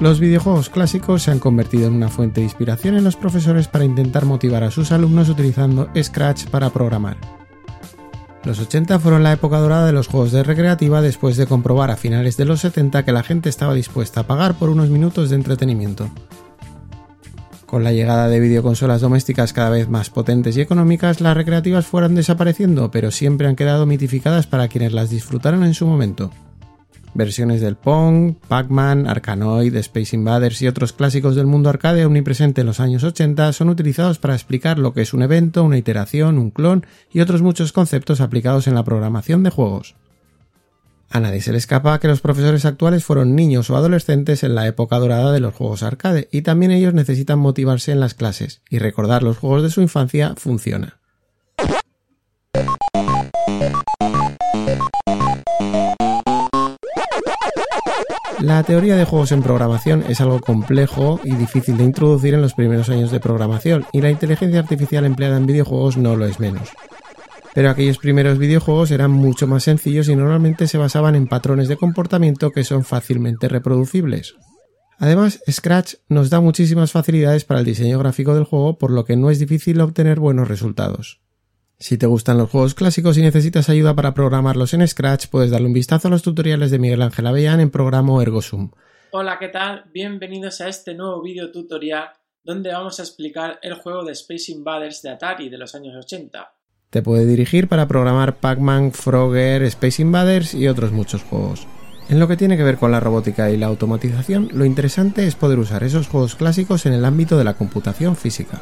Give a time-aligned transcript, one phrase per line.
[0.00, 3.84] Los videojuegos clásicos se han convertido en una fuente de inspiración en los profesores para
[3.84, 7.18] intentar motivar a sus alumnos utilizando Scratch para programar.
[8.42, 11.98] Los 80 fueron la época dorada de los juegos de recreativa después de comprobar a
[11.98, 15.36] finales de los 70 que la gente estaba dispuesta a pagar por unos minutos de
[15.36, 16.08] entretenimiento.
[17.66, 22.14] Con la llegada de videoconsolas domésticas cada vez más potentes y económicas, las recreativas fueron
[22.14, 26.30] desapareciendo, pero siempre han quedado mitificadas para quienes las disfrutaron en su momento.
[27.12, 32.68] Versiones del Pong, Pac-Man, Arkanoid, Space Invaders y otros clásicos del mundo arcade omnipresente en
[32.68, 36.50] los años 80 son utilizados para explicar lo que es un evento, una iteración, un
[36.50, 39.96] clon y otros muchos conceptos aplicados en la programación de juegos.
[41.12, 44.68] A nadie se le escapa que los profesores actuales fueron niños o adolescentes en la
[44.68, 48.78] época dorada de los juegos arcade y también ellos necesitan motivarse en las clases y
[48.78, 50.99] recordar los juegos de su infancia funciona.
[58.42, 62.54] La teoría de juegos en programación es algo complejo y difícil de introducir en los
[62.54, 66.70] primeros años de programación, y la inteligencia artificial empleada en videojuegos no lo es menos.
[67.52, 71.76] Pero aquellos primeros videojuegos eran mucho más sencillos y normalmente se basaban en patrones de
[71.76, 74.36] comportamiento que son fácilmente reproducibles.
[74.98, 79.16] Además, Scratch nos da muchísimas facilidades para el diseño gráfico del juego, por lo que
[79.16, 81.20] no es difícil obtener buenos resultados.
[81.82, 85.66] Si te gustan los juegos clásicos y necesitas ayuda para programarlos en Scratch, puedes darle
[85.66, 88.70] un vistazo a los tutoriales de Miguel Ángel Avellán en programa ErgoSum.
[89.12, 89.84] Hola, ¿qué tal?
[89.90, 92.10] Bienvenidos a este nuevo vídeo tutorial
[92.44, 96.52] donde vamos a explicar el juego de Space Invaders de Atari de los años 80.
[96.90, 101.66] Te puede dirigir para programar Pac-Man, Frogger, Space Invaders y otros muchos juegos.
[102.10, 105.34] En lo que tiene que ver con la robótica y la automatización, lo interesante es
[105.34, 108.60] poder usar esos juegos clásicos en el ámbito de la computación física.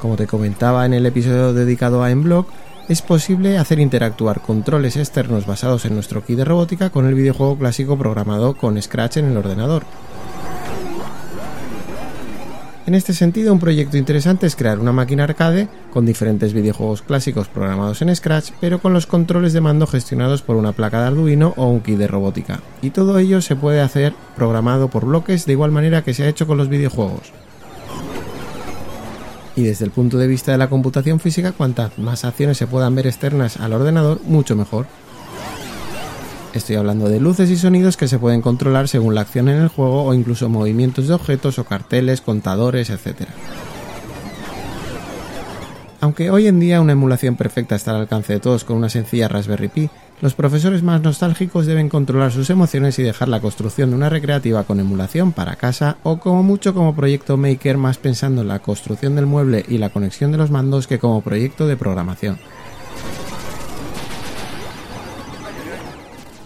[0.00, 2.48] Como te comentaba en el episodio dedicado a Emblock,
[2.88, 7.58] es posible hacer interactuar controles externos basados en nuestro kit de robótica con el videojuego
[7.58, 9.84] clásico programado con Scratch en el ordenador.
[12.86, 17.48] En este sentido, un proyecto interesante es crear una máquina arcade con diferentes videojuegos clásicos
[17.48, 21.52] programados en Scratch, pero con los controles de mando gestionados por una placa de Arduino
[21.58, 22.60] o un kit de robótica.
[22.80, 26.28] Y todo ello se puede hacer programado por bloques de igual manera que se ha
[26.28, 27.32] hecho con los videojuegos
[29.60, 32.94] y desde el punto de vista de la computación física, cuantas más acciones se puedan
[32.94, 34.86] ver externas al ordenador, mucho mejor.
[36.54, 39.68] Estoy hablando de luces y sonidos que se pueden controlar según la acción en el
[39.68, 43.28] juego o incluso movimientos de objetos o carteles, contadores, etc.
[46.00, 49.28] Aunque hoy en día una emulación perfecta está al alcance de todos con una sencilla
[49.28, 53.96] Raspberry Pi, los profesores más nostálgicos deben controlar sus emociones y dejar la construcción de
[53.96, 58.48] una recreativa con emulación para casa o como mucho como proyecto maker más pensando en
[58.48, 62.38] la construcción del mueble y la conexión de los mandos que como proyecto de programación.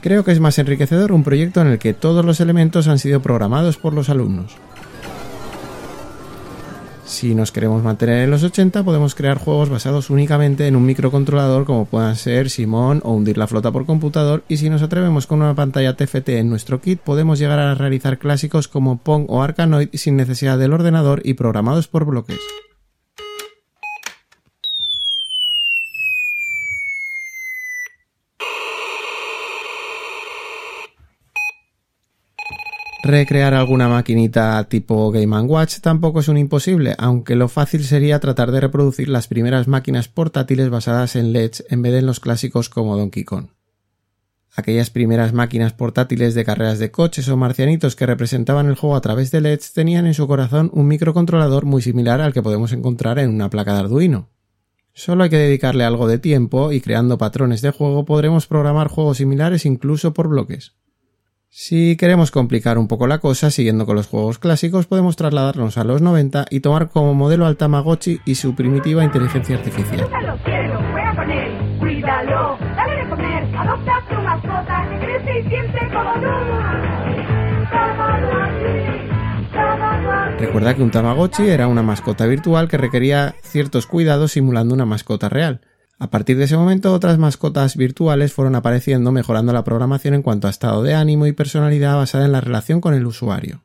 [0.00, 3.22] Creo que es más enriquecedor un proyecto en el que todos los elementos han sido
[3.22, 4.56] programados por los alumnos.
[7.06, 11.66] Si nos queremos mantener en los 80, podemos crear juegos basados únicamente en un microcontrolador
[11.66, 15.42] como puedan ser Simón o hundir la flota por computador y si nos atrevemos con
[15.42, 19.90] una pantalla TFT en nuestro kit podemos llegar a realizar clásicos como Pong o Arkanoid
[19.92, 22.38] sin necesidad del ordenador y programados por bloques.
[33.04, 38.50] Recrear alguna maquinita tipo Game Watch tampoco es un imposible, aunque lo fácil sería tratar
[38.50, 42.96] de reproducir las primeras máquinas portátiles basadas en LEDs en vez de los clásicos como
[42.96, 43.48] Donkey Kong.
[44.56, 49.02] Aquellas primeras máquinas portátiles de carreras de coches o marcianitos que representaban el juego a
[49.02, 53.18] través de LEDs tenían en su corazón un microcontrolador muy similar al que podemos encontrar
[53.18, 54.30] en una placa de Arduino.
[54.94, 59.18] Solo hay que dedicarle algo de tiempo y creando patrones de juego podremos programar juegos
[59.18, 60.72] similares incluso por bloques.
[61.56, 65.84] Si queremos complicar un poco la cosa, siguiendo con los juegos clásicos, podemos trasladarnos a
[65.84, 70.10] los 90 y tomar como modelo al Tamagotchi y su primitiva inteligencia artificial.
[80.40, 85.28] Recuerda que un Tamagotchi era una mascota virtual que requería ciertos cuidados simulando una mascota
[85.28, 85.60] real.
[85.98, 90.48] A partir de ese momento, otras mascotas virtuales fueron apareciendo, mejorando la programación en cuanto
[90.48, 93.62] a estado de ánimo y personalidad basada en la relación con el usuario.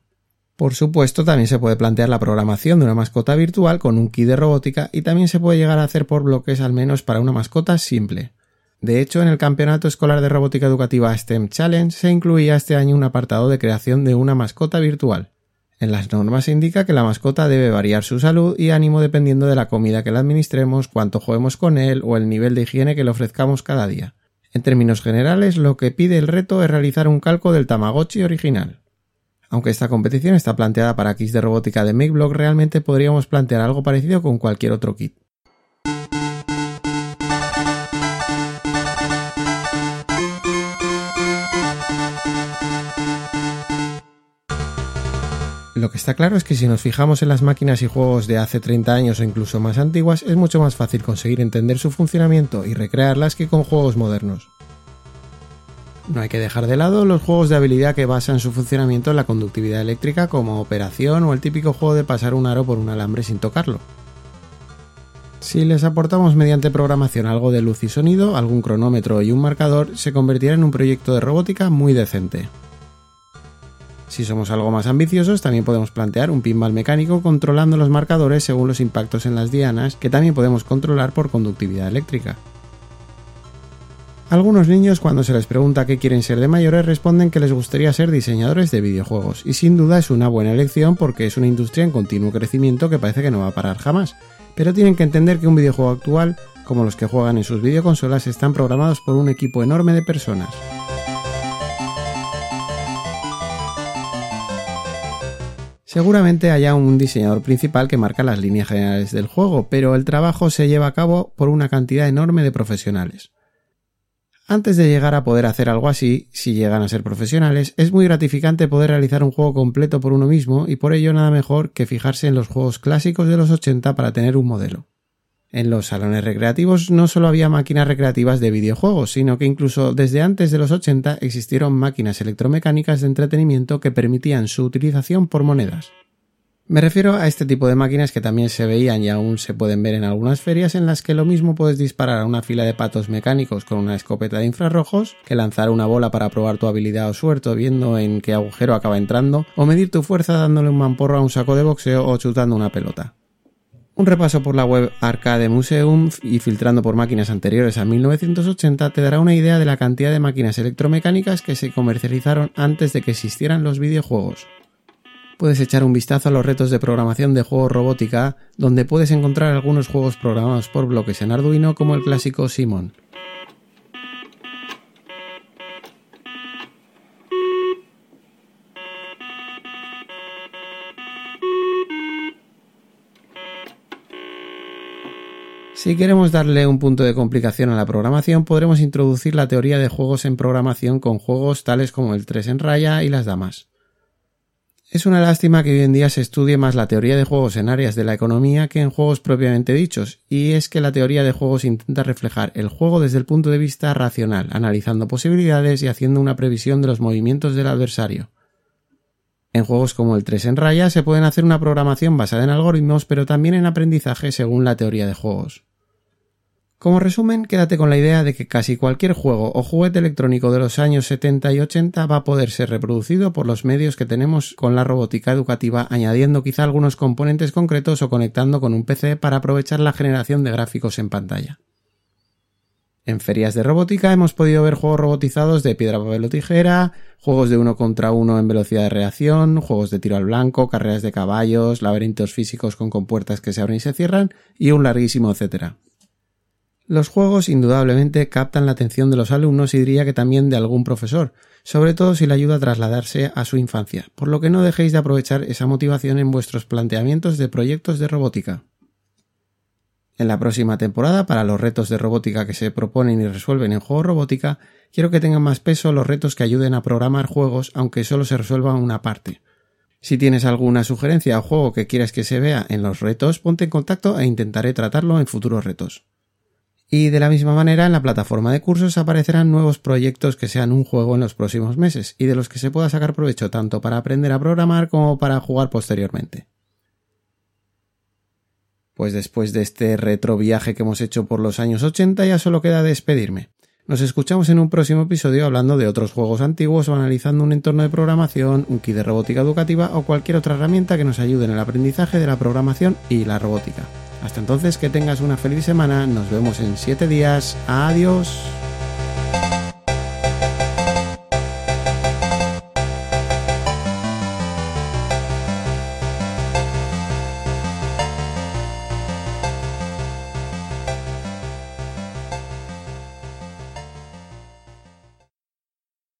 [0.56, 4.26] Por supuesto, también se puede plantear la programación de una mascota virtual con un kit
[4.26, 7.32] de robótica y también se puede llegar a hacer por bloques al menos para una
[7.32, 8.32] mascota simple.
[8.80, 12.94] De hecho, en el Campeonato Escolar de Robótica Educativa STEM Challenge se incluía este año
[12.94, 15.30] un apartado de creación de una mascota virtual.
[15.80, 19.46] En las normas se indica que la mascota debe variar su salud y ánimo dependiendo
[19.46, 22.94] de la comida que le administremos, cuánto juguemos con él o el nivel de higiene
[22.94, 24.14] que le ofrezcamos cada día.
[24.52, 28.80] En términos generales, lo que pide el reto es realizar un calco del Tamagotchi original.
[29.48, 33.82] Aunque esta competición está planteada para kits de robótica de MakeBlock, realmente podríamos plantear algo
[33.82, 35.16] parecido con cualquier otro kit.
[45.80, 48.36] Lo que está claro es que si nos fijamos en las máquinas y juegos de
[48.36, 52.66] hace 30 años o incluso más antiguas, es mucho más fácil conseguir entender su funcionamiento
[52.66, 54.50] y recrearlas que con juegos modernos.
[56.06, 59.16] No hay que dejar de lado los juegos de habilidad que basan su funcionamiento en
[59.16, 62.90] la conductividad eléctrica como Operación o el típico juego de pasar un aro por un
[62.90, 63.78] alambre sin tocarlo.
[65.40, 69.96] Si les aportamos mediante programación algo de luz y sonido, algún cronómetro y un marcador,
[69.96, 72.50] se convertirá en un proyecto de robótica muy decente.
[74.10, 78.66] Si somos algo más ambiciosos, también podemos plantear un pinball mecánico controlando los marcadores según
[78.66, 82.36] los impactos en las dianas, que también podemos controlar por conductividad eléctrica.
[84.28, 87.92] Algunos niños cuando se les pregunta qué quieren ser de mayores responden que les gustaría
[87.92, 91.84] ser diseñadores de videojuegos, y sin duda es una buena elección porque es una industria
[91.84, 94.16] en continuo crecimiento que parece que no va a parar jamás,
[94.56, 98.26] pero tienen que entender que un videojuego actual, como los que juegan en sus videoconsolas,
[98.26, 100.50] están programados por un equipo enorme de personas.
[105.92, 110.48] Seguramente haya un diseñador principal que marca las líneas generales del juego, pero el trabajo
[110.48, 113.32] se lleva a cabo por una cantidad enorme de profesionales.
[114.46, 118.04] Antes de llegar a poder hacer algo así, si llegan a ser profesionales, es muy
[118.04, 121.86] gratificante poder realizar un juego completo por uno mismo y por ello nada mejor que
[121.86, 124.86] fijarse en los juegos clásicos de los 80 para tener un modelo.
[125.52, 130.22] En los salones recreativos no solo había máquinas recreativas de videojuegos, sino que incluso desde
[130.22, 135.90] antes de los 80 existieron máquinas electromecánicas de entretenimiento que permitían su utilización por monedas.
[136.68, 139.82] Me refiero a este tipo de máquinas que también se veían y aún se pueden
[139.82, 142.74] ver en algunas ferias en las que lo mismo puedes disparar a una fila de
[142.74, 147.10] patos mecánicos con una escopeta de infrarrojos que lanzar una bola para probar tu habilidad
[147.10, 151.18] o suerte viendo en qué agujero acaba entrando o medir tu fuerza dándole un mamporro
[151.18, 153.16] a un saco de boxeo o chutando una pelota.
[154.00, 159.02] Un repaso por la web Arcade Museum y filtrando por máquinas anteriores a 1980 te
[159.02, 163.10] dará una idea de la cantidad de máquinas electromecánicas que se comercializaron antes de que
[163.10, 164.46] existieran los videojuegos.
[165.36, 169.52] Puedes echar un vistazo a los retos de programación de juegos robótica, donde puedes encontrar
[169.52, 172.94] algunos juegos programados por bloques en Arduino como el clásico Simon.
[185.82, 189.88] Si queremos darle un punto de complicación a la programación, podremos introducir la teoría de
[189.88, 193.68] juegos en programación con juegos tales como el 3 en raya y las damas.
[194.90, 197.70] Es una lástima que hoy en día se estudie más la teoría de juegos en
[197.70, 201.32] áreas de la economía que en juegos propiamente dichos, y es que la teoría de
[201.32, 206.20] juegos intenta reflejar el juego desde el punto de vista racional, analizando posibilidades y haciendo
[206.20, 208.28] una previsión de los movimientos del adversario.
[209.54, 213.06] En juegos como el 3 en raya se pueden hacer una programación basada en algoritmos,
[213.06, 215.69] pero también en aprendizaje según la teoría de juegos.
[216.80, 220.60] Como resumen, quédate con la idea de que casi cualquier juego o juguete electrónico de
[220.60, 224.54] los años 70 y 80 va a poder ser reproducido por los medios que tenemos
[224.54, 229.36] con la robótica educativa, añadiendo quizá algunos componentes concretos o conectando con un PC para
[229.36, 231.60] aprovechar la generación de gráficos en pantalla.
[233.04, 237.50] En ferias de robótica hemos podido ver juegos robotizados de piedra, papel o tijera, juegos
[237.50, 241.12] de uno contra uno en velocidad de reacción, juegos de tiro al blanco, carreras de
[241.12, 245.76] caballos, laberintos físicos con compuertas que se abren y se cierran, y un larguísimo etcétera.
[246.90, 250.82] Los juegos indudablemente captan la atención de los alumnos y diría que también de algún
[250.82, 251.32] profesor,
[251.62, 254.90] sobre todo si le ayuda a trasladarse a su infancia, por lo que no dejéis
[254.90, 258.64] de aprovechar esa motivación en vuestros planteamientos de proyectos de robótica.
[260.18, 263.78] En la próxima temporada, para los retos de robótica que se proponen y resuelven en
[263.78, 264.58] juego robótica,
[264.92, 268.36] quiero que tengan más peso los retos que ayuden a programar juegos aunque solo se
[268.36, 269.42] resuelvan una parte.
[270.00, 273.62] Si tienes alguna sugerencia o juego que quieras que se vea en los retos, ponte
[273.62, 276.04] en contacto e intentaré tratarlo en futuros retos.
[276.92, 280.72] Y de la misma manera, en la plataforma de cursos aparecerán nuevos proyectos que sean
[280.72, 283.80] un juego en los próximos meses y de los que se pueda sacar provecho tanto
[283.80, 286.48] para aprender a programar como para jugar posteriormente.
[288.94, 292.60] Pues después de este retro viaje que hemos hecho por los años 80 ya solo
[292.60, 293.50] queda despedirme.
[293.86, 297.84] Nos escuchamos en un próximo episodio hablando de otros juegos antiguos o analizando un entorno
[297.84, 301.52] de programación, un kit de robótica educativa o cualquier otra herramienta que nos ayude en
[301.52, 303.84] el aprendizaje de la programación y la robótica.
[304.22, 306.06] Hasta entonces, que tengas una feliz semana.
[306.06, 307.56] Nos vemos en 7 días.
[307.66, 308.28] Adiós.